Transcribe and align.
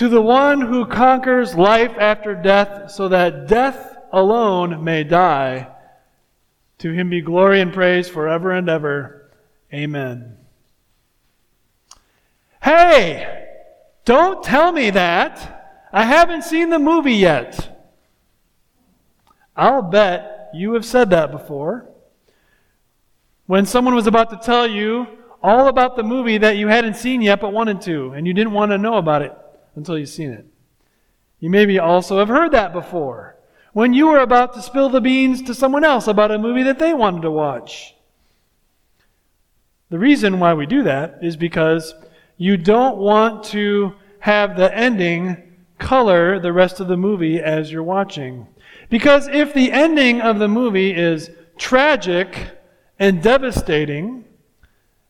To 0.00 0.08
the 0.08 0.22
one 0.22 0.62
who 0.62 0.86
conquers 0.86 1.54
life 1.54 1.92
after 1.98 2.34
death, 2.34 2.90
so 2.90 3.08
that 3.08 3.46
death 3.46 3.98
alone 4.10 4.82
may 4.82 5.04
die, 5.04 5.68
to 6.78 6.90
him 6.90 7.10
be 7.10 7.20
glory 7.20 7.60
and 7.60 7.70
praise 7.70 8.08
forever 8.08 8.50
and 8.50 8.66
ever. 8.66 9.30
Amen. 9.74 10.38
Hey, 12.62 13.46
don't 14.06 14.42
tell 14.42 14.72
me 14.72 14.88
that. 14.88 15.90
I 15.92 16.04
haven't 16.04 16.44
seen 16.44 16.70
the 16.70 16.78
movie 16.78 17.16
yet. 17.16 17.92
I'll 19.54 19.82
bet 19.82 20.48
you 20.54 20.72
have 20.72 20.86
said 20.86 21.10
that 21.10 21.30
before. 21.30 21.90
When 23.44 23.66
someone 23.66 23.94
was 23.94 24.06
about 24.06 24.30
to 24.30 24.38
tell 24.38 24.66
you 24.66 25.18
all 25.42 25.68
about 25.68 25.96
the 25.96 26.02
movie 26.02 26.38
that 26.38 26.56
you 26.56 26.68
hadn't 26.68 26.96
seen 26.96 27.20
yet 27.20 27.42
but 27.42 27.52
wanted 27.52 27.82
to, 27.82 28.12
and 28.12 28.26
you 28.26 28.32
didn't 28.32 28.54
want 28.54 28.70
to 28.70 28.78
know 28.78 28.94
about 28.94 29.20
it 29.20 29.36
until 29.74 29.98
you've 29.98 30.08
seen 30.08 30.30
it. 30.30 30.46
You 31.38 31.50
maybe 31.50 31.78
also 31.78 32.18
have 32.18 32.28
heard 32.28 32.52
that 32.52 32.72
before. 32.72 33.36
When 33.72 33.94
you 33.94 34.08
were 34.08 34.18
about 34.18 34.52
to 34.54 34.62
spill 34.62 34.88
the 34.88 35.00
beans 35.00 35.42
to 35.42 35.54
someone 35.54 35.84
else 35.84 36.06
about 36.06 36.30
a 36.30 36.38
movie 36.38 36.64
that 36.64 36.78
they 36.78 36.92
wanted 36.92 37.22
to 37.22 37.30
watch. 37.30 37.94
The 39.88 39.98
reason 39.98 40.38
why 40.38 40.54
we 40.54 40.66
do 40.66 40.82
that 40.82 41.18
is 41.22 41.36
because 41.36 41.94
you 42.36 42.56
don't 42.56 42.98
want 42.98 43.44
to 43.44 43.94
have 44.20 44.56
the 44.56 44.76
ending 44.76 45.54
color 45.78 46.38
the 46.38 46.52
rest 46.52 46.78
of 46.78 46.88
the 46.88 46.96
movie 46.96 47.40
as 47.40 47.72
you're 47.72 47.82
watching. 47.82 48.46
Because 48.88 49.28
if 49.28 49.54
the 49.54 49.72
ending 49.72 50.20
of 50.20 50.38
the 50.38 50.48
movie 50.48 50.94
is 50.94 51.30
tragic 51.58 52.50
and 52.98 53.22
devastating, 53.22 54.24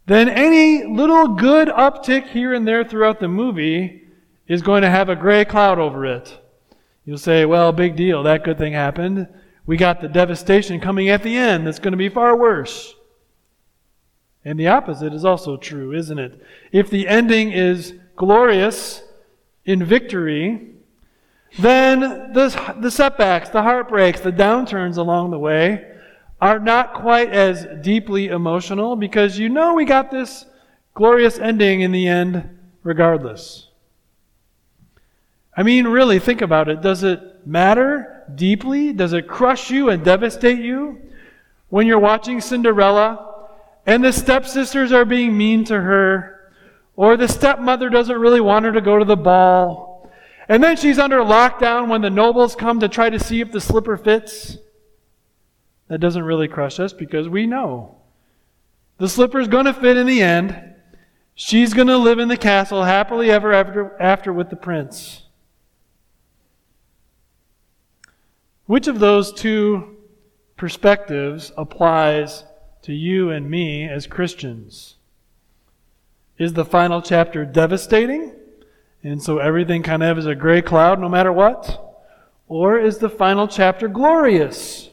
then 0.06 0.28
any 0.28 0.84
little 0.84 1.28
good 1.28 1.68
uptick 1.68 2.28
here 2.28 2.54
and 2.54 2.66
there 2.66 2.84
throughout 2.84 3.20
the 3.20 3.28
movie 3.28 3.99
is 4.50 4.62
going 4.62 4.82
to 4.82 4.90
have 4.90 5.08
a 5.08 5.14
gray 5.14 5.44
cloud 5.44 5.78
over 5.78 6.04
it. 6.04 6.36
You'll 7.04 7.18
say, 7.18 7.44
well, 7.44 7.70
big 7.70 7.94
deal. 7.94 8.24
That 8.24 8.42
good 8.42 8.58
thing 8.58 8.72
happened. 8.72 9.28
We 9.64 9.76
got 9.76 10.00
the 10.00 10.08
devastation 10.08 10.80
coming 10.80 11.08
at 11.08 11.22
the 11.22 11.36
end 11.36 11.64
that's 11.64 11.78
going 11.78 11.92
to 11.92 11.96
be 11.96 12.08
far 12.08 12.36
worse. 12.36 12.96
And 14.44 14.58
the 14.58 14.66
opposite 14.66 15.14
is 15.14 15.24
also 15.24 15.56
true, 15.56 15.92
isn't 15.92 16.18
it? 16.18 16.42
If 16.72 16.90
the 16.90 17.06
ending 17.06 17.52
is 17.52 17.94
glorious 18.16 19.04
in 19.64 19.84
victory, 19.84 20.72
then 21.60 22.00
the, 22.32 22.74
the 22.80 22.90
setbacks, 22.90 23.50
the 23.50 23.62
heartbreaks, 23.62 24.18
the 24.18 24.32
downturns 24.32 24.96
along 24.96 25.30
the 25.30 25.38
way 25.38 25.92
are 26.40 26.58
not 26.58 26.94
quite 26.94 27.30
as 27.30 27.68
deeply 27.82 28.26
emotional 28.26 28.96
because 28.96 29.38
you 29.38 29.48
know 29.48 29.74
we 29.74 29.84
got 29.84 30.10
this 30.10 30.44
glorious 30.94 31.38
ending 31.38 31.82
in 31.82 31.92
the 31.92 32.08
end 32.08 32.58
regardless. 32.82 33.68
I 35.60 35.62
mean, 35.62 35.86
really, 35.86 36.18
think 36.18 36.40
about 36.40 36.70
it. 36.70 36.80
Does 36.80 37.02
it 37.02 37.46
matter 37.46 38.24
deeply? 38.34 38.94
Does 38.94 39.12
it 39.12 39.28
crush 39.28 39.70
you 39.70 39.90
and 39.90 40.02
devastate 40.02 40.58
you 40.58 40.98
when 41.68 41.86
you're 41.86 41.98
watching 41.98 42.40
Cinderella 42.40 43.50
and 43.84 44.02
the 44.02 44.10
stepsisters 44.10 44.90
are 44.90 45.04
being 45.04 45.36
mean 45.36 45.64
to 45.64 45.78
her, 45.78 46.50
or 46.96 47.18
the 47.18 47.28
stepmother 47.28 47.90
doesn't 47.90 48.18
really 48.18 48.40
want 48.40 48.64
her 48.64 48.72
to 48.72 48.80
go 48.80 48.98
to 48.98 49.04
the 49.04 49.18
ball, 49.18 50.10
and 50.48 50.64
then 50.64 50.78
she's 50.78 50.98
under 50.98 51.18
lockdown 51.18 51.88
when 51.88 52.00
the 52.00 52.08
nobles 52.08 52.56
come 52.56 52.80
to 52.80 52.88
try 52.88 53.10
to 53.10 53.18
see 53.20 53.42
if 53.42 53.52
the 53.52 53.60
slipper 53.60 53.98
fits? 53.98 54.56
That 55.88 56.00
doesn't 56.00 56.24
really 56.24 56.48
crush 56.48 56.80
us 56.80 56.94
because 56.94 57.28
we 57.28 57.44
know 57.44 57.96
the 58.96 59.10
slipper's 59.10 59.46
going 59.46 59.66
to 59.66 59.74
fit 59.74 59.98
in 59.98 60.06
the 60.06 60.22
end. 60.22 60.58
She's 61.34 61.74
going 61.74 61.88
to 61.88 61.98
live 61.98 62.18
in 62.18 62.28
the 62.28 62.38
castle 62.38 62.84
happily 62.84 63.30
ever 63.30 63.52
after, 63.52 64.00
after 64.00 64.32
with 64.32 64.48
the 64.48 64.56
prince. 64.56 65.24
Which 68.70 68.86
of 68.86 69.00
those 69.00 69.32
two 69.32 69.96
perspectives 70.56 71.50
applies 71.56 72.44
to 72.82 72.92
you 72.92 73.28
and 73.28 73.50
me 73.50 73.88
as 73.88 74.06
Christians? 74.06 74.94
Is 76.38 76.52
the 76.52 76.64
final 76.64 77.02
chapter 77.02 77.44
devastating? 77.44 78.32
And 79.02 79.20
so 79.20 79.38
everything 79.38 79.82
kind 79.82 80.04
of 80.04 80.18
is 80.18 80.26
a 80.26 80.36
gray 80.36 80.62
cloud 80.62 81.00
no 81.00 81.08
matter 81.08 81.32
what? 81.32 81.98
Or 82.46 82.78
is 82.78 82.98
the 82.98 83.08
final 83.08 83.48
chapter 83.48 83.88
glorious? 83.88 84.90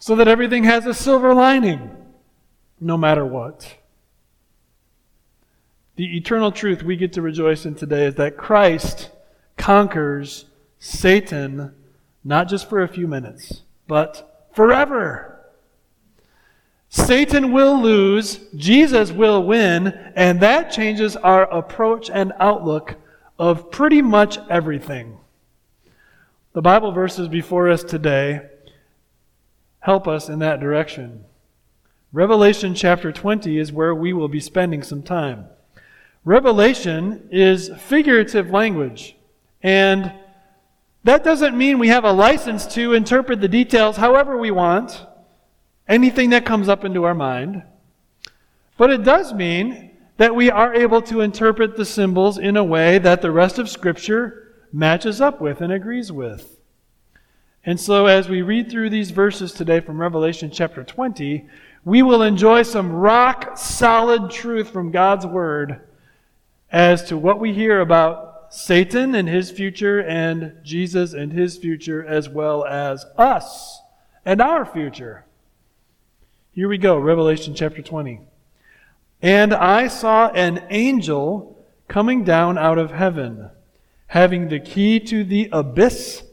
So 0.00 0.16
that 0.16 0.26
everything 0.26 0.64
has 0.64 0.84
a 0.84 0.92
silver 0.92 1.32
lining 1.32 1.96
no 2.80 2.96
matter 2.96 3.24
what? 3.24 3.76
The 5.94 6.16
eternal 6.16 6.50
truth 6.50 6.82
we 6.82 6.96
get 6.96 7.12
to 7.12 7.22
rejoice 7.22 7.64
in 7.64 7.76
today 7.76 8.06
is 8.06 8.16
that 8.16 8.36
Christ 8.36 9.10
conquers 9.56 10.46
Satan 10.80 11.76
not 12.24 12.48
just 12.48 12.68
for 12.68 12.82
a 12.82 12.88
few 12.88 13.06
minutes, 13.06 13.62
but 13.86 14.48
forever. 14.54 15.40
Satan 16.88 17.52
will 17.52 17.80
lose, 17.80 18.40
Jesus 18.56 19.12
will 19.12 19.44
win, 19.44 19.88
and 20.16 20.40
that 20.40 20.72
changes 20.72 21.16
our 21.16 21.42
approach 21.44 22.10
and 22.10 22.32
outlook 22.40 22.96
of 23.38 23.70
pretty 23.70 24.02
much 24.02 24.38
everything. 24.50 25.18
The 26.52 26.62
Bible 26.62 26.90
verses 26.90 27.28
before 27.28 27.70
us 27.70 27.84
today 27.84 28.42
help 29.78 30.08
us 30.08 30.28
in 30.28 30.40
that 30.40 30.60
direction. 30.60 31.24
Revelation 32.12 32.74
chapter 32.74 33.12
20 33.12 33.56
is 33.56 33.72
where 33.72 33.94
we 33.94 34.12
will 34.12 34.28
be 34.28 34.40
spending 34.40 34.82
some 34.82 35.02
time. 35.02 35.46
Revelation 36.24 37.28
is 37.30 37.70
figurative 37.78 38.50
language, 38.50 39.16
and 39.62 40.12
that 41.04 41.24
doesn't 41.24 41.56
mean 41.56 41.78
we 41.78 41.88
have 41.88 42.04
a 42.04 42.12
license 42.12 42.66
to 42.74 42.92
interpret 42.92 43.40
the 43.40 43.48
details 43.48 43.96
however 43.96 44.36
we 44.36 44.50
want, 44.50 45.06
anything 45.88 46.30
that 46.30 46.44
comes 46.44 46.68
up 46.68 46.84
into 46.84 47.04
our 47.04 47.14
mind. 47.14 47.62
But 48.76 48.90
it 48.90 49.02
does 49.02 49.32
mean 49.32 49.90
that 50.18 50.34
we 50.34 50.50
are 50.50 50.74
able 50.74 51.00
to 51.02 51.22
interpret 51.22 51.76
the 51.76 51.84
symbols 51.84 52.36
in 52.36 52.56
a 52.56 52.64
way 52.64 52.98
that 52.98 53.22
the 53.22 53.30
rest 53.30 53.58
of 53.58 53.70
Scripture 53.70 54.54
matches 54.72 55.20
up 55.20 55.40
with 55.40 55.60
and 55.60 55.72
agrees 55.72 56.12
with. 56.12 56.58
And 57.64 57.78
so, 57.78 58.06
as 58.06 58.28
we 58.28 58.42
read 58.42 58.70
through 58.70 58.90
these 58.90 59.10
verses 59.10 59.52
today 59.52 59.80
from 59.80 60.00
Revelation 60.00 60.50
chapter 60.50 60.84
20, 60.84 61.46
we 61.84 62.02
will 62.02 62.22
enjoy 62.22 62.62
some 62.62 62.92
rock 62.92 63.56
solid 63.56 64.30
truth 64.30 64.70
from 64.70 64.90
God's 64.90 65.26
Word 65.26 65.80
as 66.70 67.04
to 67.04 67.16
what 67.16 67.40
we 67.40 67.52
hear 67.52 67.80
about 67.80 68.29
Satan 68.50 69.14
and 69.14 69.28
his 69.28 69.52
future, 69.52 70.00
and 70.00 70.56
Jesus 70.64 71.12
and 71.12 71.32
his 71.32 71.56
future, 71.56 72.04
as 72.04 72.28
well 72.28 72.64
as 72.64 73.06
us 73.16 73.80
and 74.24 74.40
our 74.40 74.66
future. 74.66 75.24
Here 76.52 76.68
we 76.68 76.76
go, 76.76 76.98
Revelation 76.98 77.54
chapter 77.54 77.80
20. 77.80 78.20
And 79.22 79.54
I 79.54 79.86
saw 79.86 80.30
an 80.30 80.66
angel 80.68 81.64
coming 81.86 82.24
down 82.24 82.58
out 82.58 82.76
of 82.76 82.90
heaven, 82.90 83.50
having 84.08 84.48
the 84.48 84.58
key 84.58 84.98
to 84.98 85.22
the 85.22 85.48
abyss, 85.52 86.24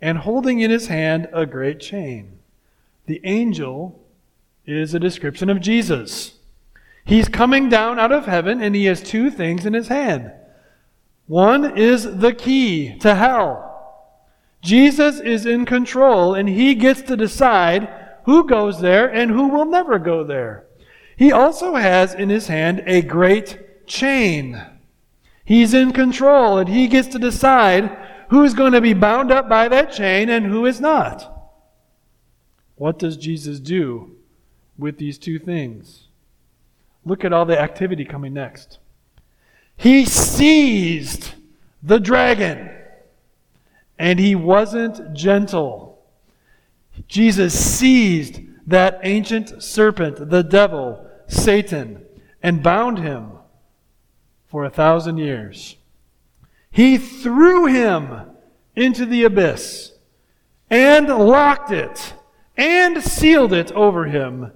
and 0.00 0.18
holding 0.18 0.60
in 0.60 0.70
his 0.70 0.86
hand 0.86 1.28
a 1.34 1.44
great 1.44 1.80
chain. 1.80 2.38
The 3.04 3.20
angel 3.24 4.02
is 4.64 4.94
a 4.94 5.00
description 5.00 5.50
of 5.50 5.60
Jesus. 5.60 6.38
He's 7.04 7.28
coming 7.28 7.68
down 7.68 7.98
out 7.98 8.12
of 8.12 8.24
heaven, 8.24 8.62
and 8.62 8.74
he 8.74 8.86
has 8.86 9.02
two 9.02 9.30
things 9.30 9.66
in 9.66 9.74
his 9.74 9.88
hand 9.88 10.32
one 11.28 11.76
is 11.76 12.18
the 12.18 12.32
key 12.32 12.98
to 12.98 13.14
hell. 13.14 13.68
Jesus 14.62 15.20
is 15.20 15.46
in 15.46 15.66
control 15.66 16.34
and 16.34 16.48
he 16.48 16.74
gets 16.74 17.02
to 17.02 17.16
decide 17.16 17.88
who 18.24 18.46
goes 18.46 18.80
there 18.80 19.06
and 19.06 19.30
who 19.30 19.48
will 19.48 19.66
never 19.66 19.98
go 19.98 20.24
there. 20.24 20.66
He 21.16 21.30
also 21.30 21.74
has 21.74 22.14
in 22.14 22.30
his 22.30 22.48
hand 22.48 22.82
a 22.86 23.02
great 23.02 23.86
chain. 23.86 24.60
He's 25.44 25.74
in 25.74 25.92
control 25.92 26.58
and 26.58 26.68
he 26.68 26.88
gets 26.88 27.08
to 27.08 27.18
decide 27.18 27.96
who's 28.30 28.54
going 28.54 28.72
to 28.72 28.80
be 28.80 28.94
bound 28.94 29.30
up 29.30 29.48
by 29.48 29.68
that 29.68 29.92
chain 29.92 30.30
and 30.30 30.46
who 30.46 30.64
is 30.64 30.80
not. 30.80 31.34
What 32.76 32.98
does 32.98 33.16
Jesus 33.16 33.60
do 33.60 34.16
with 34.78 34.96
these 34.96 35.18
two 35.18 35.38
things? 35.38 36.08
Look 37.04 37.24
at 37.24 37.32
all 37.32 37.44
the 37.44 37.60
activity 37.60 38.04
coming 38.04 38.32
next. 38.32 38.78
He 39.78 40.06
seized 40.06 41.34
the 41.84 42.00
dragon, 42.00 42.68
and 43.96 44.18
he 44.18 44.34
wasn't 44.34 45.14
gentle. 45.14 46.04
Jesus 47.06 47.58
seized 47.58 48.40
that 48.66 48.98
ancient 49.04 49.62
serpent, 49.62 50.30
the 50.30 50.42
devil, 50.42 51.08
Satan, 51.28 52.04
and 52.42 52.60
bound 52.60 52.98
him 52.98 53.30
for 54.48 54.64
a 54.64 54.70
thousand 54.70 55.18
years. 55.18 55.76
He 56.72 56.98
threw 56.98 57.66
him 57.66 58.30
into 58.74 59.06
the 59.06 59.22
abyss 59.22 59.92
and 60.68 61.06
locked 61.06 61.70
it 61.70 62.14
and 62.56 63.00
sealed 63.00 63.52
it 63.52 63.70
over 63.72 64.06
him 64.06 64.50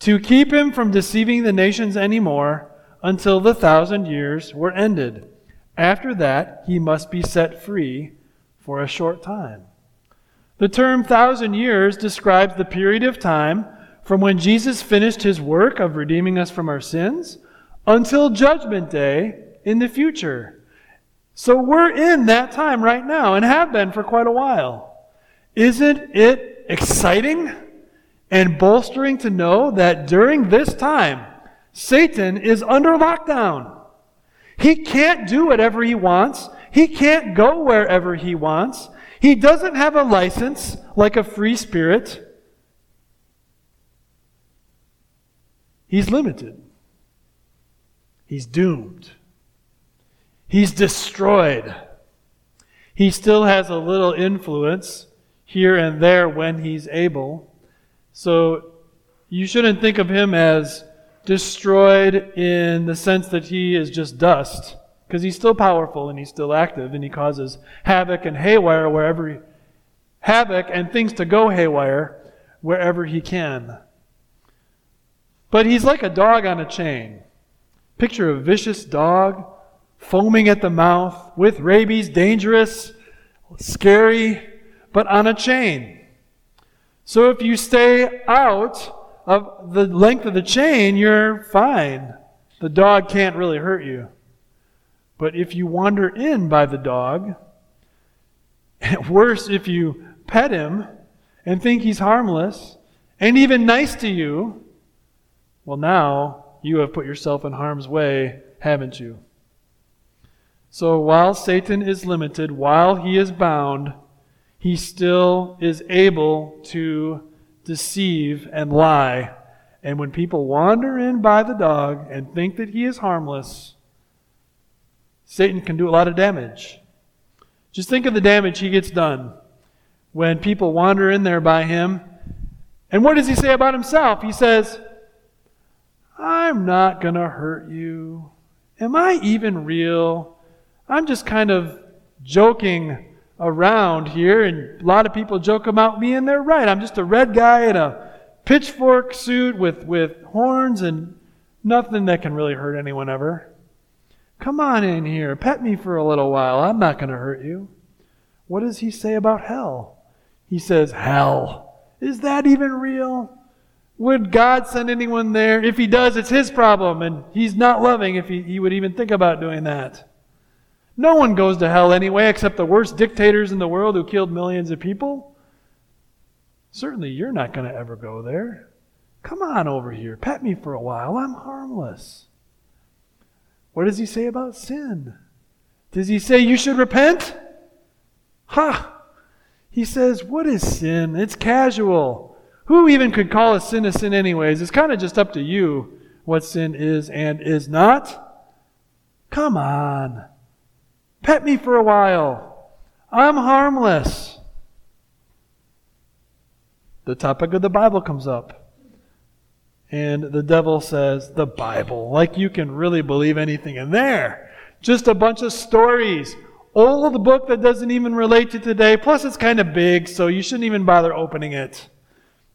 to 0.00 0.20
keep 0.20 0.52
him 0.52 0.72
from 0.72 0.90
deceiving 0.90 1.42
the 1.42 1.54
nations 1.54 1.96
anymore 1.96 2.70
until 3.02 3.40
the 3.40 3.54
thousand 3.54 4.06
years 4.06 4.54
were 4.54 4.72
ended. 4.72 5.28
After 5.76 6.14
that, 6.16 6.64
he 6.66 6.78
must 6.78 7.10
be 7.10 7.22
set 7.22 7.62
free 7.62 8.12
for 8.58 8.82
a 8.82 8.88
short 8.88 9.22
time. 9.22 9.62
The 10.58 10.68
term 10.68 11.04
thousand 11.04 11.54
years 11.54 11.96
describes 11.96 12.56
the 12.56 12.64
period 12.64 13.04
of 13.04 13.18
time 13.18 13.64
from 14.02 14.20
when 14.20 14.38
Jesus 14.38 14.82
finished 14.82 15.22
his 15.22 15.40
work 15.40 15.78
of 15.78 15.94
redeeming 15.94 16.38
us 16.38 16.50
from 16.50 16.68
our 16.68 16.80
sins 16.80 17.38
until 17.86 18.30
Judgment 18.30 18.90
Day 18.90 19.44
in 19.64 19.78
the 19.78 19.88
future. 19.88 20.64
So 21.34 21.56
we're 21.56 21.90
in 21.90 22.26
that 22.26 22.50
time 22.50 22.82
right 22.82 23.06
now 23.06 23.34
and 23.34 23.44
have 23.44 23.70
been 23.70 23.92
for 23.92 24.02
quite 24.02 24.26
a 24.26 24.32
while. 24.32 25.06
Isn't 25.54 26.16
it 26.16 26.66
exciting 26.68 27.52
and 28.30 28.58
bolstering 28.58 29.18
to 29.18 29.30
know 29.30 29.70
that 29.70 30.08
during 30.08 30.48
this 30.48 30.74
time, 30.74 31.24
Satan 31.78 32.36
is 32.36 32.60
under 32.64 32.98
lockdown? 32.98 33.72
He 34.58 34.74
can't 34.74 35.28
do 35.28 35.46
whatever 35.46 35.84
he 35.84 35.94
wants. 35.94 36.48
He 36.72 36.88
can't 36.88 37.36
go 37.36 37.62
wherever 37.62 38.16
he 38.16 38.34
wants. 38.34 38.88
He 39.20 39.36
doesn't 39.36 39.76
have 39.76 39.94
a 39.94 40.02
license 40.02 40.76
like 40.96 41.16
a 41.16 41.22
free 41.22 41.54
spirit. 41.54 42.36
He's 45.86 46.10
limited. 46.10 46.60
He's 48.26 48.44
doomed. 48.44 49.12
He's 50.48 50.72
destroyed. 50.72 51.76
He 52.92 53.12
still 53.12 53.44
has 53.44 53.70
a 53.70 53.76
little 53.76 54.14
influence 54.14 55.06
here 55.44 55.76
and 55.76 56.02
there 56.02 56.28
when 56.28 56.64
he's 56.64 56.88
able. 56.88 57.54
So 58.12 58.72
you 59.28 59.46
shouldn't 59.46 59.80
think 59.80 59.98
of 59.98 60.08
him 60.08 60.34
as 60.34 60.82
destroyed 61.28 62.32
in 62.38 62.86
the 62.86 62.96
sense 62.96 63.28
that 63.28 63.44
he 63.44 63.76
is 63.76 63.90
just 63.90 64.16
dust, 64.16 64.76
because 65.06 65.20
he's 65.20 65.36
still 65.36 65.54
powerful 65.54 66.08
and 66.08 66.18
he's 66.18 66.30
still 66.30 66.54
active 66.54 66.94
and 66.94 67.04
he 67.04 67.10
causes 67.10 67.58
havoc 67.84 68.24
and 68.24 68.38
haywire 68.38 68.88
wherever 68.88 69.28
he, 69.28 69.36
havoc 70.20 70.64
and 70.72 70.90
things 70.90 71.12
to 71.12 71.26
go 71.26 71.50
haywire 71.50 72.32
wherever 72.62 73.04
he 73.04 73.20
can. 73.20 73.76
But 75.50 75.66
he's 75.66 75.84
like 75.84 76.02
a 76.02 76.08
dog 76.08 76.46
on 76.46 76.60
a 76.60 76.64
chain. 76.66 77.20
Picture 77.98 78.30
a 78.30 78.40
vicious 78.40 78.86
dog, 78.86 79.44
foaming 79.98 80.48
at 80.48 80.62
the 80.62 80.70
mouth, 80.70 81.32
with 81.36 81.60
rabies, 81.60 82.08
dangerous, 82.08 82.94
scary, 83.58 84.48
but 84.94 85.06
on 85.08 85.26
a 85.26 85.34
chain. 85.34 86.06
So 87.04 87.28
if 87.28 87.42
you 87.42 87.54
stay 87.58 88.22
out 88.26 88.97
of 89.28 89.74
the 89.74 89.86
length 89.86 90.24
of 90.24 90.32
the 90.32 90.40
chain, 90.40 90.96
you're 90.96 91.42
fine. 91.42 92.14
The 92.62 92.70
dog 92.70 93.10
can't 93.10 93.36
really 93.36 93.58
hurt 93.58 93.84
you. 93.84 94.08
But 95.18 95.36
if 95.36 95.54
you 95.54 95.66
wander 95.66 96.08
in 96.08 96.48
by 96.48 96.64
the 96.64 96.78
dog, 96.78 97.34
worse 99.10 99.50
if 99.50 99.68
you 99.68 100.02
pet 100.26 100.50
him 100.50 100.86
and 101.44 101.62
think 101.62 101.82
he's 101.82 101.98
harmless 101.98 102.78
and 103.20 103.36
even 103.36 103.66
nice 103.66 103.94
to 103.96 104.08
you, 104.08 104.64
well, 105.66 105.76
now 105.76 106.46
you 106.62 106.78
have 106.78 106.94
put 106.94 107.04
yourself 107.04 107.44
in 107.44 107.52
harm's 107.52 107.86
way, 107.86 108.40
haven't 108.60 108.98
you? 108.98 109.18
So 110.70 111.00
while 111.00 111.34
Satan 111.34 111.82
is 111.82 112.06
limited, 112.06 112.50
while 112.50 112.96
he 112.96 113.18
is 113.18 113.30
bound, 113.30 113.92
he 114.58 114.74
still 114.74 115.58
is 115.60 115.82
able 115.90 116.60
to 116.64 117.28
deceive 117.68 118.48
and 118.50 118.72
lie. 118.72 119.30
And 119.82 119.98
when 119.98 120.10
people 120.10 120.46
wander 120.46 120.98
in 120.98 121.20
by 121.20 121.42
the 121.42 121.52
dog 121.52 122.10
and 122.10 122.34
think 122.34 122.56
that 122.56 122.70
he 122.70 122.84
is 122.84 122.98
harmless, 122.98 123.74
Satan 125.26 125.60
can 125.60 125.76
do 125.76 125.86
a 125.86 125.92
lot 125.92 126.08
of 126.08 126.16
damage. 126.16 126.80
Just 127.70 127.90
think 127.90 128.06
of 128.06 128.14
the 128.14 128.22
damage 128.22 128.58
he 128.58 128.70
gets 128.70 128.90
done 128.90 129.34
when 130.12 130.38
people 130.38 130.72
wander 130.72 131.10
in 131.10 131.22
there 131.22 131.42
by 131.42 131.64
him. 131.64 132.00
And 132.90 133.04
what 133.04 133.14
does 133.14 133.28
he 133.28 133.34
say 133.34 133.52
about 133.52 133.74
himself? 133.74 134.22
He 134.22 134.32
says, 134.32 134.80
I'm 136.18 136.64
not 136.64 137.02
going 137.02 137.14
to 137.14 137.28
hurt 137.28 137.70
you. 137.70 138.30
Am 138.80 138.96
I 138.96 139.20
even 139.22 139.66
real? 139.66 140.38
I'm 140.88 141.04
just 141.04 141.26
kind 141.26 141.50
of 141.50 141.78
joking 142.22 143.07
around 143.40 144.08
here, 144.08 144.42
and 144.42 144.80
a 144.80 144.84
lot 144.84 145.06
of 145.06 145.14
people 145.14 145.38
joke 145.38 145.66
about 145.66 146.00
me, 146.00 146.14
and 146.14 146.26
they're 146.26 146.42
right. 146.42 146.68
I'm 146.68 146.80
just 146.80 146.98
a 146.98 147.04
red 147.04 147.34
guy 147.34 147.66
in 147.66 147.76
a 147.76 148.10
pitchfork 148.44 149.14
suit 149.14 149.56
with, 149.56 149.84
with 149.84 150.22
horns 150.22 150.82
and 150.82 151.18
nothing 151.62 152.06
that 152.06 152.22
can 152.22 152.34
really 152.34 152.54
hurt 152.54 152.76
anyone 152.76 153.08
ever. 153.08 153.52
Come 154.40 154.60
on 154.60 154.84
in 154.84 155.04
here. 155.04 155.36
Pet 155.36 155.62
me 155.62 155.76
for 155.76 155.96
a 155.96 156.06
little 156.06 156.30
while. 156.30 156.60
I'm 156.60 156.78
not 156.78 156.98
going 156.98 157.10
to 157.10 157.16
hurt 157.16 157.44
you. 157.44 157.68
What 158.46 158.60
does 158.60 158.78
he 158.78 158.90
say 158.90 159.14
about 159.14 159.42
hell? 159.42 159.98
He 160.48 160.58
says, 160.58 160.92
Hell. 160.92 161.64
Is 162.00 162.20
that 162.20 162.46
even 162.46 162.72
real? 162.72 163.36
Would 163.98 164.30
God 164.30 164.68
send 164.68 164.88
anyone 164.88 165.32
there? 165.32 165.62
If 165.62 165.76
he 165.76 165.88
does, 165.88 166.16
it's 166.16 166.28
his 166.28 166.50
problem, 166.50 167.02
and 167.02 167.24
he's 167.32 167.56
not 167.56 167.82
loving 167.82 168.14
if 168.14 168.28
he, 168.28 168.42
he 168.42 168.60
would 168.60 168.72
even 168.72 168.94
think 168.94 169.10
about 169.10 169.40
doing 169.40 169.64
that. 169.64 170.08
No 171.00 171.14
one 171.14 171.36
goes 171.36 171.58
to 171.58 171.68
hell 171.68 171.92
anyway, 171.92 172.28
except 172.28 172.56
the 172.56 172.66
worst 172.66 172.96
dictators 172.96 173.52
in 173.52 173.60
the 173.60 173.68
world 173.68 173.94
who 173.94 174.04
killed 174.04 174.32
millions 174.32 174.72
of 174.72 174.80
people. 174.80 175.36
Certainly, 176.72 177.10
you're 177.10 177.32
not 177.32 177.54
going 177.54 177.70
to 177.70 177.74
ever 177.74 177.94
go 177.94 178.20
there. 178.20 178.68
Come 179.22 179.40
on 179.40 179.68
over 179.68 179.92
here. 179.92 180.16
Pet 180.16 180.42
me 180.42 180.56
for 180.56 180.74
a 180.74 180.80
while. 180.80 181.16
I'm 181.16 181.34
harmless. 181.34 182.26
What 183.74 183.84
does 183.84 183.98
he 183.98 184.06
say 184.06 184.26
about 184.26 184.56
sin? 184.56 185.14
Does 185.92 186.08
he 186.08 186.18
say 186.18 186.40
you 186.40 186.56
should 186.56 186.76
repent? 186.76 187.36
Ha! 188.46 189.00
He 189.70 189.84
says, 189.84 190.24
What 190.24 190.48
is 190.48 190.78
sin? 190.78 191.14
It's 191.14 191.36
casual. 191.36 192.36
Who 192.64 192.88
even 192.88 193.12
could 193.12 193.30
call 193.30 193.54
a 193.54 193.60
sin 193.60 193.86
a 193.86 193.92
sin, 193.92 194.12
anyways? 194.12 194.60
It's 194.60 194.72
kind 194.72 194.90
of 194.90 194.98
just 194.98 195.16
up 195.16 195.32
to 195.34 195.40
you 195.40 196.00
what 196.24 196.42
sin 196.42 196.74
is 196.74 197.08
and 197.08 197.40
is 197.40 197.68
not. 197.68 198.50
Come 199.30 199.56
on. 199.56 200.24
Pet 201.22 201.44
me 201.44 201.56
for 201.56 201.76
a 201.76 201.82
while. 201.82 202.72
I'm 203.10 203.36
harmless. 203.36 204.38
The 207.04 207.14
topic 207.14 207.54
of 207.54 207.62
the 207.62 207.70
Bible 207.70 208.02
comes 208.02 208.26
up. 208.26 208.72
And 209.90 210.24
the 210.24 210.42
devil 210.42 210.80
says, 210.80 211.32
The 211.32 211.46
Bible. 211.46 212.10
Like 212.10 212.36
you 212.36 212.50
can 212.50 212.70
really 212.70 213.00
believe 213.00 213.38
anything 213.38 213.76
in 213.76 213.90
there. 213.90 214.50
Just 214.80 215.08
a 215.08 215.14
bunch 215.14 215.42
of 215.42 215.52
stories. 215.52 216.36
Old 216.74 217.24
book 217.24 217.48
that 217.48 217.62
doesn't 217.62 217.90
even 217.90 218.14
relate 218.14 218.50
to 218.50 218.58
today. 218.58 218.96
Plus, 218.96 219.24
it's 219.24 219.36
kind 219.36 219.58
of 219.58 219.72
big, 219.72 220.06
so 220.06 220.26
you 220.26 220.42
shouldn't 220.42 220.64
even 220.64 220.84
bother 220.84 221.14
opening 221.14 221.52
it. 221.52 221.88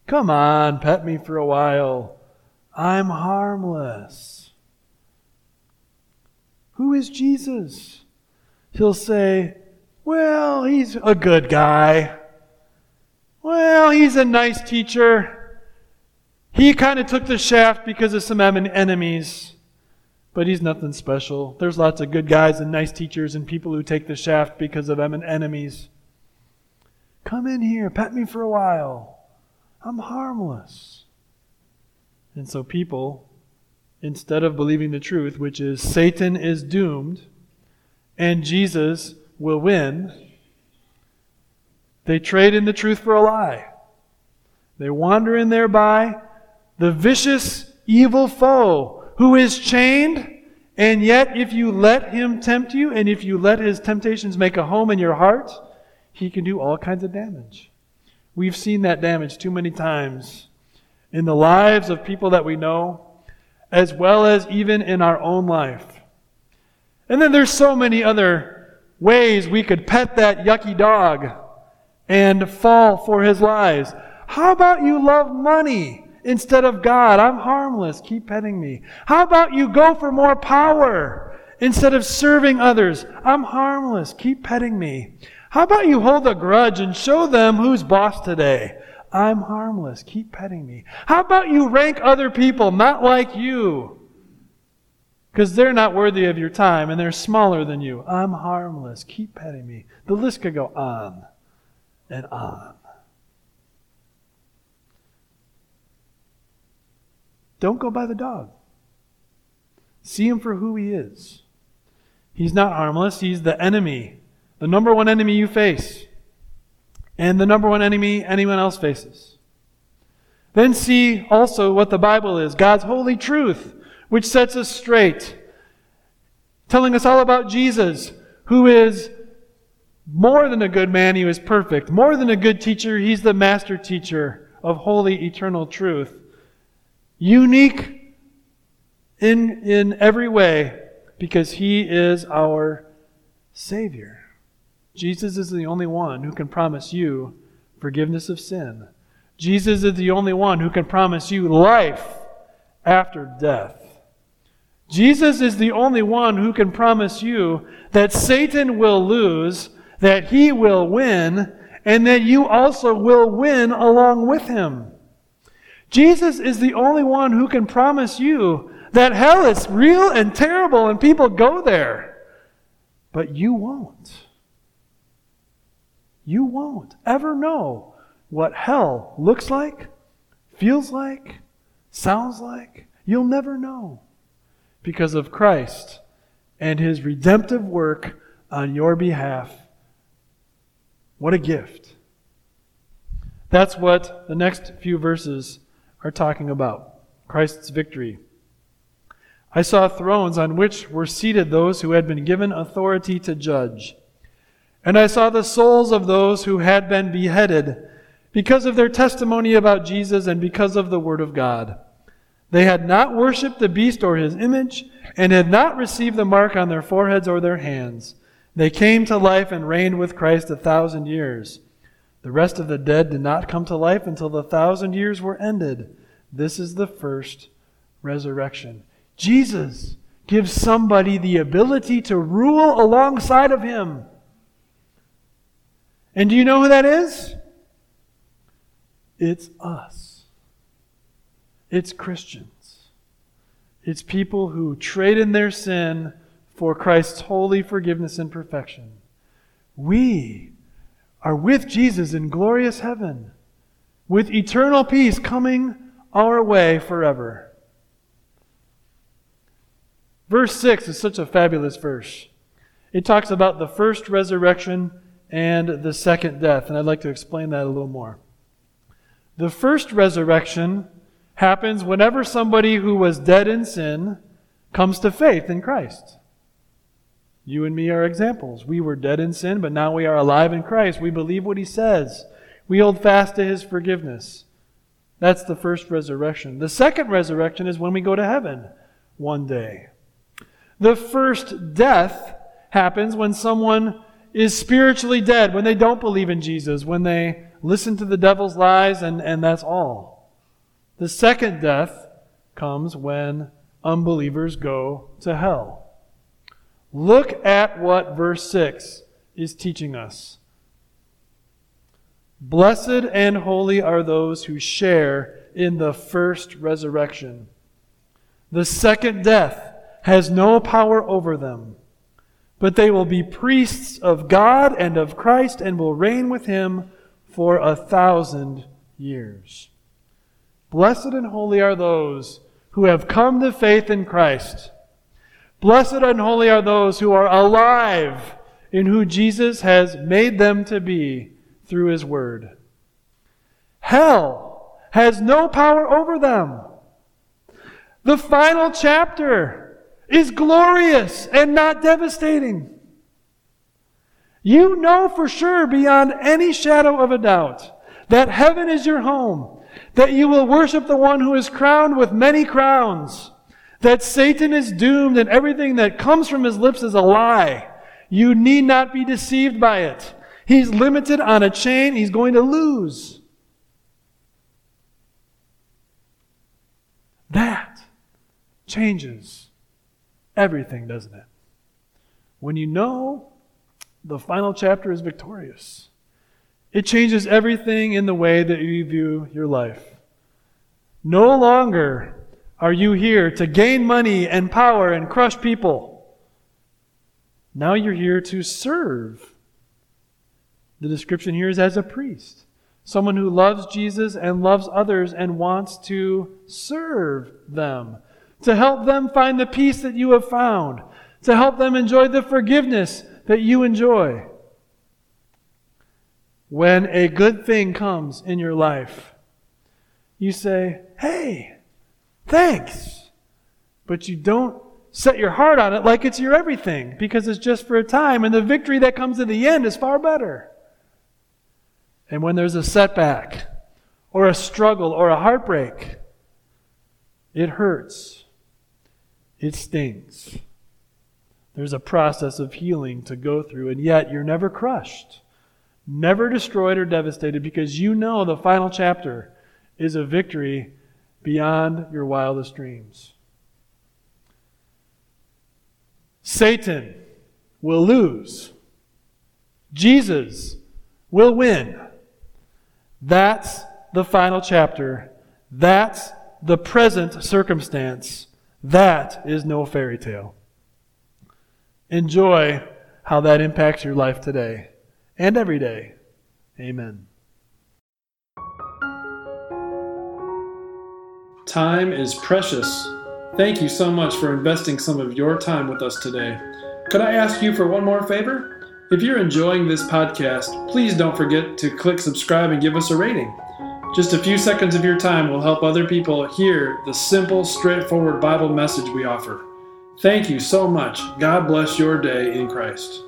Come 0.06 0.30
on, 0.30 0.80
pet 0.80 1.06
me 1.06 1.18
for 1.18 1.38
a 1.38 1.46
while. 1.46 2.20
I'm 2.76 3.08
harmless. 3.08 4.52
Who 6.74 6.94
is 6.94 7.10
Jesus? 7.10 8.03
He'll 8.74 8.94
say, 8.94 9.56
Well, 10.04 10.64
he's 10.64 10.96
a 10.96 11.16
good 11.16 11.48
guy. 11.48 12.18
Well, 13.42 13.92
he's 13.92 14.16
a 14.16 14.26
nice 14.26 14.62
teacher. 14.62 15.62
He 16.52 16.74
kind 16.74 17.00
of 17.00 17.08
took 17.08 17.26
the 17.26 17.38
shaft 17.38 17.86
because 17.86 18.14
of 18.14 18.24
some 18.24 18.40
enemies, 18.40 19.54
but 20.34 20.48
he's 20.48 20.62
nothing 20.62 20.94
special. 20.94 21.56
There's 21.60 21.78
lots 21.78 22.00
of 22.00 22.12
good 22.12 22.28
guys 22.28 22.60
and 22.60 22.72
nice 22.72 22.92
teachers 22.92 23.36
and 23.36 23.48
people 23.48 23.74
who 23.74 23.84
take 23.84 24.08
the 24.08 24.16
shaft 24.16 24.58
because 24.58 24.88
of 24.90 25.00
enemies. 25.00 25.90
Come 27.24 27.48
in 27.48 27.62
here, 27.62 27.90
pet 27.90 28.14
me 28.14 28.26
for 28.26 28.42
a 28.42 28.50
while. 28.50 29.20
I'm 29.84 30.00
harmless. 30.00 31.06
And 32.36 32.48
so 32.48 32.64
people, 32.64 33.30
instead 34.02 34.44
of 34.44 34.56
believing 34.56 34.92
the 34.92 35.00
truth, 35.00 35.40
which 35.40 35.60
is 35.60 35.82
Satan 35.82 36.36
is 36.36 36.64
doomed 36.64 37.24
and 38.18 38.44
Jesus 38.44 39.16
will 39.40 39.60
win, 39.60 40.14
they 42.06 42.20
trade 42.20 42.54
in 42.54 42.66
the 42.66 42.74
truth 42.74 43.00
for 43.00 43.16
a 43.16 43.22
lie. 43.22 43.66
They 44.78 44.90
wander 44.90 45.38
in 45.38 45.50
thereby 45.50 46.16
the 46.78 46.92
vicious, 46.92 47.72
evil 47.86 48.28
foe 48.28 49.12
who 49.18 49.36
is 49.36 49.60
chained, 49.60 50.42
and 50.78 51.04
yet 51.04 51.38
if 51.38 51.54
you 51.54 51.72
let 51.72 52.14
him 52.14 52.40
tempt 52.40 52.74
you, 52.74 52.92
and 52.92 53.08
if 53.08 53.24
you 53.24 53.38
let 53.38 53.60
his 53.60 53.80
temptations 53.80 54.38
make 54.38 54.58
a 54.58 54.66
home 54.66 54.90
in 54.90 55.00
your 55.00 55.14
heart, 55.14 55.52
he 56.12 56.30
can 56.30 56.44
do 56.44 56.60
all 56.60 56.78
kinds 56.78 57.04
of 57.04 57.14
damage. 57.14 57.72
We've 58.36 58.56
seen 58.56 58.82
that 58.82 59.02
damage 59.02 59.38
too 59.38 59.52
many 59.52 59.72
times 59.72 60.48
in 61.12 61.26
the 61.26 61.36
lives 61.36 61.90
of 61.90 62.04
people 62.04 62.32
that 62.32 62.46
we 62.46 62.56
know, 62.56 63.06
as 63.72 63.94
well 63.94 64.26
as 64.26 64.48
even 64.48 64.82
in 64.82 65.02
our 65.02 65.22
own 65.22 65.46
life. 65.46 66.02
And 67.10 67.22
then 67.22 67.32
there's 67.32 67.52
so 67.52 67.76
many 67.76 68.04
other 68.04 68.80
ways 69.00 69.48
we 69.48 69.64
could 69.64 69.86
pet 69.86 70.16
that 70.16 70.40
yucky 70.40 70.78
dog 70.78 71.28
and 72.08 72.50
fall 72.50 72.98
for 72.98 73.24
his 73.24 73.42
lies. 73.42 73.94
How 74.28 74.52
about 74.52 74.82
you 74.82 75.04
love 75.04 75.32
money 75.32 76.06
instead 76.24 76.66
of 76.66 76.82
God? 76.82 77.20
I'm 77.20 77.38
harmless. 77.38 78.02
Keep 78.02 78.28
petting 78.28 78.60
me. 78.60 78.82
How 79.06 79.24
about 79.24 79.54
you 79.54 79.70
go 79.70 79.94
for 79.96 80.12
more 80.12 80.36
power 80.36 81.40
instead 81.60 81.94
of 81.94 82.06
serving 82.06 82.60
others? 82.60 83.06
I'm 83.24 83.44
harmless. 83.44 84.14
Keep 84.14 84.44
petting 84.44 84.80
me. 84.80 85.14
How 85.50 85.64
about 85.64 85.88
you 85.88 86.00
hold 86.00 86.26
a 86.26 86.34
grudge 86.34 86.80
and 86.80 86.96
show 86.96 87.28
them 87.28 87.58
who's 87.58 87.84
boss 87.84 88.22
today? 88.22 88.80
I'm 89.12 89.42
harmless. 89.42 90.02
Keep 90.02 90.32
petting 90.32 90.66
me. 90.66 90.86
How 91.06 91.20
about 91.20 91.50
you 91.50 91.70
rank 91.70 92.00
other 92.02 92.32
people 92.32 92.72
not 92.72 93.04
like 93.04 93.36
you? 93.36 94.03
Because 95.34 95.56
they're 95.56 95.74
not 95.74 95.96
worthy 95.96 96.26
of 96.26 96.38
your 96.38 96.52
time 96.52 96.92
and 96.92 97.00
they're 97.00 97.12
smaller 97.12 97.66
than 97.66 97.82
you. 97.82 98.04
I'm 98.08 98.34
harmless. 98.34 99.04
Keep 99.04 99.34
petting 99.34 99.66
me. 99.66 99.86
The 100.06 100.14
list 100.14 100.44
could 100.44 100.54
go 100.54 100.68
on 100.76 101.26
and 102.08 102.28
on. 102.28 102.76
Don't 107.60 107.80
go 107.80 107.90
by 107.90 108.06
the 108.06 108.14
dog. 108.14 108.52
See 110.04 110.28
him 110.28 110.40
for 110.40 110.56
who 110.56 110.76
he 110.76 110.92
is. 110.92 111.42
He's 112.34 112.54
not 112.54 112.74
harmless, 112.74 113.20
he's 113.20 113.44
the 113.44 113.60
enemy, 113.62 114.20
the 114.60 114.68
number 114.68 114.94
one 114.94 115.08
enemy 115.08 115.36
you 115.36 115.48
face, 115.48 116.06
and 117.18 117.40
the 117.40 117.46
number 117.46 117.70
one 117.70 117.82
enemy 117.82 118.26
anyone 118.26 118.60
else 118.60 118.78
faces. 118.78 119.38
Then 120.54 120.74
see 120.74 121.26
also 121.30 121.74
what 121.74 121.90
the 121.90 122.00
Bible 122.00 122.38
is 122.38 122.56
God's 122.56 122.84
holy 122.84 123.16
truth, 123.16 123.73
which 124.14 124.28
sets 124.28 124.56
us 124.56 124.70
straight, 124.70 125.36
telling 126.70 126.94
us 126.94 127.04
all 127.04 127.20
about 127.20 127.50
Jesus, 127.50 128.12
who 128.44 128.68
is 128.68 129.10
more 130.06 130.48
than 130.50 130.62
a 130.62 130.70
good 130.70 130.92
man, 130.92 131.16
he 131.16 131.26
was 131.26 131.40
perfect. 131.40 131.90
More 131.90 132.16
than 132.16 132.30
a 132.30 132.36
good 132.36 132.62
teacher, 132.62 133.00
he's 133.00 133.24
the 133.24 133.34
master 133.34 133.76
teacher 133.76 134.52
of 134.62 134.78
holy, 134.78 135.26
eternal 135.26 135.66
truth 135.66 136.16
unique 137.18 138.16
in, 139.18 139.64
in 139.64 139.94
every 140.00 140.28
way 140.28 140.80
because 141.18 141.54
he 141.54 141.82
is 141.82 142.24
our 142.26 142.86
Savior. 143.52 144.26
Jesus 144.94 145.38
is 145.38 145.50
the 145.50 145.66
only 145.66 145.88
one 145.88 146.22
who 146.22 146.34
can 146.34 146.48
promise 146.48 146.94
you 146.94 147.36
forgiveness 147.82 148.30
of 148.30 148.40
sin. 148.40 148.90
Jesus 149.40 149.84
is 149.84 149.96
the 149.96 150.12
only 150.12 150.34
one 150.34 150.60
who 150.60 150.70
can 150.70 150.86
promise 150.86 151.32
you 151.32 151.48
life 151.48 152.06
after 152.86 153.36
death. 153.42 153.83
Jesus 154.94 155.42
is 155.42 155.58
the 155.58 155.72
only 155.72 156.04
one 156.04 156.38
who 156.38 156.54
can 156.54 156.72
promise 156.72 157.24
you 157.24 157.66
that 157.94 158.14
Satan 158.14 158.78
will 158.78 159.04
lose, 159.04 159.72
that 160.02 160.26
he 160.26 160.52
will 160.52 160.88
win, 160.88 161.52
and 161.84 162.06
that 162.06 162.22
you 162.22 162.48
also 162.48 162.94
will 162.94 163.28
win 163.28 163.72
along 163.72 164.28
with 164.28 164.44
him. 164.44 164.92
Jesus 165.90 166.40
is 166.40 166.60
the 166.60 166.76
only 166.76 167.04
one 167.04 167.32
who 167.32 167.48
can 167.48 167.66
promise 167.66 168.20
you 168.20 168.70
that 168.92 169.14
hell 169.14 169.48
is 169.48 169.68
real 169.68 170.12
and 170.12 170.36
terrible 170.36 170.88
and 170.88 171.02
people 171.02 171.28
go 171.28 171.60
there. 171.64 172.22
But 173.12 173.36
you 173.36 173.52
won't. 173.52 174.28
You 176.24 176.46
won't 176.46 176.94
ever 177.04 177.34
know 177.34 177.96
what 178.30 178.54
hell 178.54 179.16
looks 179.18 179.50
like, 179.50 179.88
feels 180.56 180.92
like, 180.92 181.40
sounds 181.90 182.40
like. 182.40 182.86
You'll 183.08 183.24
never 183.24 183.58
know 183.58 184.04
because 184.84 185.14
of 185.14 185.32
Christ 185.32 186.00
and 186.60 186.80
his 186.80 187.02
redemptive 187.02 187.64
work 187.64 188.20
on 188.52 188.76
your 188.76 188.96
behalf. 188.96 189.52
What 191.18 191.34
a 191.34 191.40
gift. 191.40 191.96
That's 193.50 193.78
what 193.78 194.28
the 194.28 194.36
next 194.36 194.74
few 194.82 194.98
verses 194.98 195.60
are 196.04 196.12
talking 196.12 196.50
about 196.50 196.96
Christ's 197.28 197.70
victory. 197.70 198.20
I 199.56 199.62
saw 199.62 199.88
thrones 199.88 200.38
on 200.38 200.56
which 200.56 200.90
were 200.90 201.06
seated 201.06 201.50
those 201.50 201.82
who 201.82 201.92
had 201.92 202.08
been 202.08 202.26
given 202.26 202.52
authority 202.52 203.20
to 203.20 203.36
judge. 203.36 203.96
And 204.84 204.98
I 204.98 205.08
saw 205.08 205.30
the 205.30 205.44
souls 205.44 205.92
of 205.92 206.08
those 206.08 206.46
who 206.46 206.60
had 206.60 206.90
been 206.90 207.12
beheaded 207.12 207.88
because 208.32 208.66
of 208.66 208.76
their 208.76 208.90
testimony 208.90 209.54
about 209.54 209.86
Jesus 209.86 210.28
and 210.28 210.42
because 210.42 210.76
of 210.76 210.90
the 210.90 211.00
Word 211.00 211.22
of 211.22 211.34
God. 211.34 211.78
They 212.54 212.66
had 212.66 212.88
not 212.88 213.16
worshipped 213.16 213.58
the 213.58 213.68
beast 213.68 214.04
or 214.04 214.16
his 214.16 214.36
image, 214.36 214.86
and 215.18 215.32
had 215.32 215.50
not 215.50 215.76
received 215.76 216.18
the 216.18 216.24
mark 216.24 216.56
on 216.56 216.70
their 216.70 216.84
foreheads 216.84 217.28
or 217.28 217.42
their 217.42 217.58
hands. 217.58 218.14
They 218.56 218.70
came 218.70 219.06
to 219.06 219.18
life 219.18 219.52
and 219.52 219.68
reigned 219.68 219.98
with 219.98 220.16
Christ 220.16 220.52
a 220.52 220.56
thousand 220.56 221.08
years. 221.08 221.62
The 222.22 222.32
rest 222.32 222.60
of 222.60 222.68
the 222.68 222.78
dead 222.78 223.10
did 223.10 223.22
not 223.22 223.48
come 223.48 223.66
to 223.66 223.76
life 223.76 224.06
until 224.06 224.30
the 224.30 224.44
thousand 224.44 224.94
years 224.94 225.20
were 225.20 225.42
ended. 225.42 225.98
This 226.32 226.60
is 226.60 226.76
the 226.76 226.86
first 226.86 227.50
resurrection. 228.04 228.84
Jesus 229.18 229.98
gives 230.28 230.52
somebody 230.52 231.18
the 231.18 231.38
ability 231.38 232.04
to 232.04 232.20
rule 232.20 232.80
alongside 232.80 233.52
of 233.52 233.64
him. 233.64 234.06
And 236.14 236.30
do 236.30 236.36
you 236.36 236.46
know 236.46 236.62
who 236.62 236.70
that 236.70 236.86
is? 236.86 237.34
It's 239.18 239.50
us. 239.60 240.03
It's 241.74 241.92
Christians. 241.92 242.90
It's 243.84 244.04
people 244.04 244.50
who 244.50 244.76
trade 244.76 245.18
in 245.18 245.32
their 245.32 245.50
sin 245.50 246.14
for 246.56 246.76
Christ's 246.76 247.22
holy 247.22 247.64
forgiveness 247.64 248.20
and 248.20 248.32
perfection. 248.32 248.92
We 249.76 250.52
are 251.24 251.36
with 251.36 251.68
Jesus 251.68 252.14
in 252.14 252.30
glorious 252.30 252.82
heaven, 252.82 253.32
with 254.08 254.30
eternal 254.30 254.84
peace 254.84 255.18
coming 255.18 255.74
our 256.14 256.44
way 256.44 256.78
forever. 256.78 257.52
Verse 260.30 260.56
6 260.56 260.90
is 260.90 261.00
such 261.00 261.18
a 261.18 261.26
fabulous 261.26 261.78
verse. 261.78 262.28
It 262.92 263.04
talks 263.04 263.32
about 263.32 263.58
the 263.58 263.68
first 263.68 264.10
resurrection 264.10 264.92
and 265.32 265.82
the 265.82 265.94
second 265.94 266.40
death, 266.40 266.70
and 266.70 266.78
I'd 266.78 266.86
like 266.86 267.02
to 267.02 267.10
explain 267.10 267.50
that 267.50 267.64
a 267.64 267.66
little 267.66 267.88
more. 267.88 268.20
The 269.38 269.50
first 269.50 269.92
resurrection 269.92 270.88
happens 271.36 271.84
whenever 271.84 272.24
somebody 272.24 272.76
who 272.76 272.96
was 272.96 273.20
dead 273.20 273.48
in 273.48 273.66
sin 273.66 274.18
comes 274.72 275.00
to 275.00 275.12
faith 275.12 275.50
in 275.50 275.62
Christ. 275.62 276.18
You 277.46 277.66
and 277.66 277.76
me 277.76 277.90
are 277.90 278.06
examples. 278.06 278.66
We 278.66 278.80
were 278.80 278.96
dead 278.96 279.20
in 279.20 279.34
sin, 279.34 279.60
but 279.60 279.72
now 279.72 279.92
we 279.92 280.06
are 280.06 280.16
alive 280.16 280.54
in 280.54 280.64
Christ. 280.64 281.02
We 281.02 281.10
believe 281.10 281.44
what 281.44 281.58
he 281.58 281.66
says. 281.66 282.26
We 282.68 282.80
hold 282.80 283.02
fast 283.02 283.36
to 283.36 283.44
his 283.44 283.64
forgiveness. 283.64 284.46
That's 285.20 285.44
the 285.44 285.56
first 285.56 285.90
resurrection. 285.90 286.60
The 286.60 286.70
second 286.70 287.10
resurrection 287.10 287.68
is 287.68 287.80
when 287.80 287.94
we 287.94 288.02
go 288.02 288.16
to 288.16 288.26
heaven 288.26 288.70
one 289.18 289.46
day. 289.46 289.88
The 290.80 290.96
first 290.96 291.74
death 291.74 292.36
happens 292.70 293.16
when 293.16 293.34
someone 293.34 294.04
is 294.34 294.58
spiritually 294.58 295.22
dead, 295.22 295.54
when 295.54 295.64
they 295.64 295.76
don't 295.76 296.02
believe 296.02 296.30
in 296.30 296.42
Jesus, 296.42 296.84
when 296.84 297.04
they 297.04 297.46
listen 297.62 297.96
to 297.98 298.06
the 298.06 298.18
devil's 298.18 298.58
lies, 298.58 299.02
and, 299.02 299.22
and 299.22 299.44
that's 299.44 299.64
all. 299.64 300.13
The 300.98 301.10
second 301.10 301.62
death 301.62 302.08
comes 302.56 302.96
when 302.96 303.52
unbelievers 303.84 304.56
go 304.56 305.10
to 305.22 305.36
hell. 305.36 305.88
Look 306.94 307.44
at 307.46 307.80
what 307.80 308.16
verse 308.16 308.50
6 308.52 309.04
is 309.36 309.56
teaching 309.56 309.96
us. 309.96 310.38
Blessed 312.40 313.06
and 313.12 313.38
holy 313.38 313.82
are 313.82 314.04
those 314.04 314.46
who 314.46 314.60
share 314.60 315.40
in 315.56 315.78
the 315.78 315.94
first 315.94 316.56
resurrection. 316.56 317.48
The 318.52 318.66
second 318.66 319.24
death 319.24 319.74
has 320.04 320.30
no 320.30 320.60
power 320.60 321.02
over 321.10 321.38
them, 321.38 321.78
but 322.60 322.76
they 322.76 322.92
will 322.92 323.06
be 323.06 323.24
priests 323.24 323.98
of 323.98 324.28
God 324.28 324.76
and 324.78 324.98
of 324.98 325.18
Christ 325.18 325.62
and 325.62 325.80
will 325.80 325.96
reign 325.96 326.30
with 326.30 326.46
him 326.46 326.92
for 327.26 327.58
a 327.58 327.76
thousand 327.76 328.66
years. 328.98 329.70
Blessed 330.74 331.14
and 331.14 331.28
holy 331.28 331.62
are 331.62 331.76
those 331.76 332.42
who 332.72 332.86
have 332.86 333.08
come 333.08 333.40
to 333.40 333.54
faith 333.54 333.90
in 333.90 334.04
Christ 334.04 334.72
Blessed 335.64 335.94
and 335.94 336.20
holy 336.20 336.50
are 336.50 336.62
those 336.62 337.00
who 337.00 337.14
are 337.14 337.26
alive 337.26 338.36
in 338.74 338.86
who 338.86 339.06
Jesus 339.06 339.62
has 339.62 339.96
made 339.96 340.38
them 340.38 340.66
to 340.66 340.82
be 340.82 341.32
through 341.66 341.86
his 341.86 342.04
word. 342.04 342.58
Hell 343.80 344.78
has 344.92 345.22
no 345.22 345.48
power 345.48 345.90
over 345.90 346.20
them. 346.20 346.60
The 348.04 348.18
final 348.18 348.72
chapter 348.72 349.86
is 350.10 350.32
glorious 350.32 351.28
and 351.28 351.56
not 351.56 351.82
devastating. 351.82 352.78
You 354.42 354.76
know 354.76 355.08
for 355.08 355.30
sure, 355.30 355.66
beyond 355.66 356.14
any 356.22 356.52
shadow 356.52 357.02
of 357.02 357.12
a 357.12 357.18
doubt, 357.18 357.72
that 358.10 358.28
heaven 358.28 358.68
is 358.68 358.86
your 358.86 359.00
home, 359.00 359.63
that 359.96 360.14
you 360.14 360.28
will 360.28 360.48
worship 360.48 360.88
the 360.88 360.98
one 360.98 361.20
who 361.20 361.34
is 361.36 361.50
crowned 361.50 361.98
with 361.98 362.12
many 362.12 362.46
crowns, 362.46 363.32
that 363.82 364.02
Satan 364.02 364.54
is 364.54 364.72
doomed 364.72 365.18
and 365.18 365.30
everything 365.30 365.76
that 365.76 365.98
comes 365.98 366.30
from 366.30 366.44
his 366.44 366.58
lips 366.58 366.84
is 366.84 366.94
a 366.94 367.02
lie. 367.02 367.70
You 368.10 368.36
need 368.36 368.64
not 368.64 368.94
be 368.94 369.06
deceived 369.06 369.60
by 369.60 369.80
it. 369.80 370.14
He's 370.46 370.70
limited 370.70 371.20
on 371.20 371.44
a 371.44 371.50
chain, 371.50 371.96
he's 371.96 372.10
going 372.10 372.34
to 372.34 372.42
lose. 372.42 373.22
That 377.30 377.80
changes 378.68 379.50
everything, 380.38 380.88
doesn't 380.88 381.14
it? 381.14 381.26
When 382.40 382.56
you 382.56 382.68
know 382.68 383.32
the 384.04 384.20
final 384.20 384.54
chapter 384.54 384.92
is 384.92 385.02
victorious, 385.02 385.90
it 386.74 386.86
changes 386.86 387.28
everything 387.28 387.94
in 387.94 388.06
the 388.06 388.14
way 388.14 388.44
that 388.44 388.60
you 388.60 388.84
view 388.84 389.28
your 389.34 389.48
life. 389.48 389.96
No 391.04 391.38
longer 391.38 392.16
are 392.60 392.74
you 392.74 392.94
here 392.94 393.30
to 393.32 393.48
gain 393.48 393.86
money 393.86 394.28
and 394.28 394.52
power 394.52 394.92
and 394.92 395.10
crush 395.10 395.40
people. 395.40 396.18
Now 397.54 397.76
you're 397.76 397.94
here 397.94 398.22
to 398.22 398.42
serve. 398.44 399.34
The 400.82 400.88
description 400.88 401.36
here 401.36 401.50
is 401.50 401.60
as 401.60 401.78
a 401.78 401.84
priest, 401.84 402.46
someone 402.84 403.16
who 403.16 403.30
loves 403.30 403.68
Jesus 403.68 404.16
and 404.16 404.44
loves 404.44 404.68
others 404.72 405.14
and 405.14 405.38
wants 405.38 405.78
to 405.88 406.38
serve 406.48 407.32
them 407.48 407.98
to 408.44 408.56
help 408.56 408.86
them 408.86 409.10
find 409.10 409.40
the 409.40 409.46
peace 409.46 409.82
that 409.82 409.96
you 409.96 410.12
have 410.12 410.28
found, 410.28 410.82
to 411.24 411.36
help 411.36 411.58
them 411.58 411.76
enjoy 411.76 412.08
the 412.08 412.22
forgiveness 412.22 413.04
that 413.26 413.42
you 413.42 413.64
enjoy. 413.64 414.26
When 416.54 416.86
a 416.86 417.08
good 417.08 417.48
thing 417.48 417.74
comes 417.74 418.22
in 418.24 418.38
your 418.38 418.54
life, 418.54 419.16
you 420.20 420.32
say, 420.32 420.82
Hey, 421.00 421.58
thanks. 422.28 423.10
But 423.88 424.08
you 424.08 424.16
don't 424.16 424.62
set 424.92 425.18
your 425.18 425.32
heart 425.32 425.58
on 425.58 425.74
it 425.74 425.84
like 425.84 426.06
it's 426.06 426.20
your 426.20 426.36
everything 426.36 426.96
because 427.00 427.28
it's 427.28 427.40
just 427.40 427.66
for 427.66 427.78
a 427.78 427.84
time, 427.84 428.24
and 428.24 428.32
the 428.32 428.44
victory 428.44 428.78
that 428.78 428.96
comes 428.96 429.20
in 429.20 429.30
the 429.30 429.48
end 429.48 429.66
is 429.66 429.76
far 429.76 429.98
better. 429.98 430.52
And 432.12 432.22
when 432.22 432.36
there's 432.36 432.54
a 432.54 432.62
setback, 432.62 433.48
or 434.12 434.28
a 434.28 434.36
struggle, 434.36 434.92
or 434.92 435.10
a 435.10 435.20
heartbreak, 435.20 435.96
it 437.34 437.50
hurts. 437.50 438.26
It 439.40 439.56
stings. 439.56 440.38
There's 441.56 441.74
a 441.74 441.80
process 441.80 442.38
of 442.38 442.54
healing 442.54 443.02
to 443.06 443.16
go 443.16 443.42
through, 443.42 443.70
and 443.70 443.82
yet 443.82 444.12
you're 444.12 444.24
never 444.24 444.52
crushed, 444.52 445.22
never 445.86 446.30
destroyed 446.30 446.78
or 446.78 446.86
devastated 446.86 447.44
because 447.44 447.80
you 447.80 447.94
know 447.96 448.26
the 448.26 448.38
final 448.38 448.70
chapter 448.70 449.34
is 449.78 449.96
a 449.96 450.06
victory 450.06 450.74
beyond 451.22 451.92
your 451.92 452.06
wildest 452.06 452.56
dreams. 452.56 453.14
Satan 456.22 456.96
will 457.62 457.86
lose. 457.86 458.54
Jesus 459.74 460.58
will 461.12 461.36
win. 461.36 461.80
That's 463.02 463.62
the 463.94 464.06
final 464.06 464.40
chapter. 464.40 465.12
That's 465.52 466.12
the 466.42 466.58
present 466.58 467.24
circumstance. 467.24 468.28
That 468.64 469.24
is 469.26 469.44
no 469.44 469.66
fairy 469.66 469.98
tale. 469.98 470.36
Enjoy 471.90 472.64
how 473.04 473.20
that 473.22 473.42
impacts 473.42 473.84
your 473.84 473.96
life 473.96 474.22
today 474.22 474.70
and 475.18 475.38
every 475.38 475.60
day. 475.60 475.94
Amen. 476.60 477.08
Time 481.46 481.92
is 481.92 482.16
precious. 482.16 482.88
Thank 483.36 483.62
you 483.62 483.70
so 483.70 483.92
much 483.92 484.16
for 484.16 484.34
investing 484.34 484.80
some 484.80 485.00
of 485.00 485.14
your 485.14 485.38
time 485.38 485.68
with 485.68 485.82
us 485.82 486.00
today. 486.00 486.40
Could 486.90 487.02
I 487.02 487.14
ask 487.14 487.42
you 487.42 487.54
for 487.54 487.68
one 487.68 487.84
more 487.84 488.04
favor? 488.08 488.50
If 488.92 489.02
you're 489.02 489.18
enjoying 489.18 489.68
this 489.68 489.84
podcast, 489.84 490.72
please 490.72 490.96
don't 490.96 491.18
forget 491.18 491.58
to 491.58 491.76
click 491.76 492.00
subscribe 492.00 492.52
and 492.52 492.62
give 492.62 492.76
us 492.76 492.92
a 492.92 492.98
rating. 492.98 493.36
Just 493.96 494.14
a 494.14 494.20
few 494.20 494.38
seconds 494.38 494.76
of 494.76 494.84
your 494.84 494.98
time 494.98 495.30
will 495.30 495.42
help 495.42 495.64
other 495.64 495.88
people 495.88 496.28
hear 496.28 496.80
the 496.86 496.94
simple, 496.94 497.44
straightforward 497.44 498.20
Bible 498.22 498.50
message 498.50 498.90
we 498.90 499.06
offer. 499.06 499.46
Thank 500.02 500.30
you 500.30 500.40
so 500.40 500.68
much. 500.68 501.00
God 501.20 501.48
bless 501.48 501.78
your 501.78 502.00
day 502.02 502.38
in 502.38 502.48
Christ. 502.48 503.04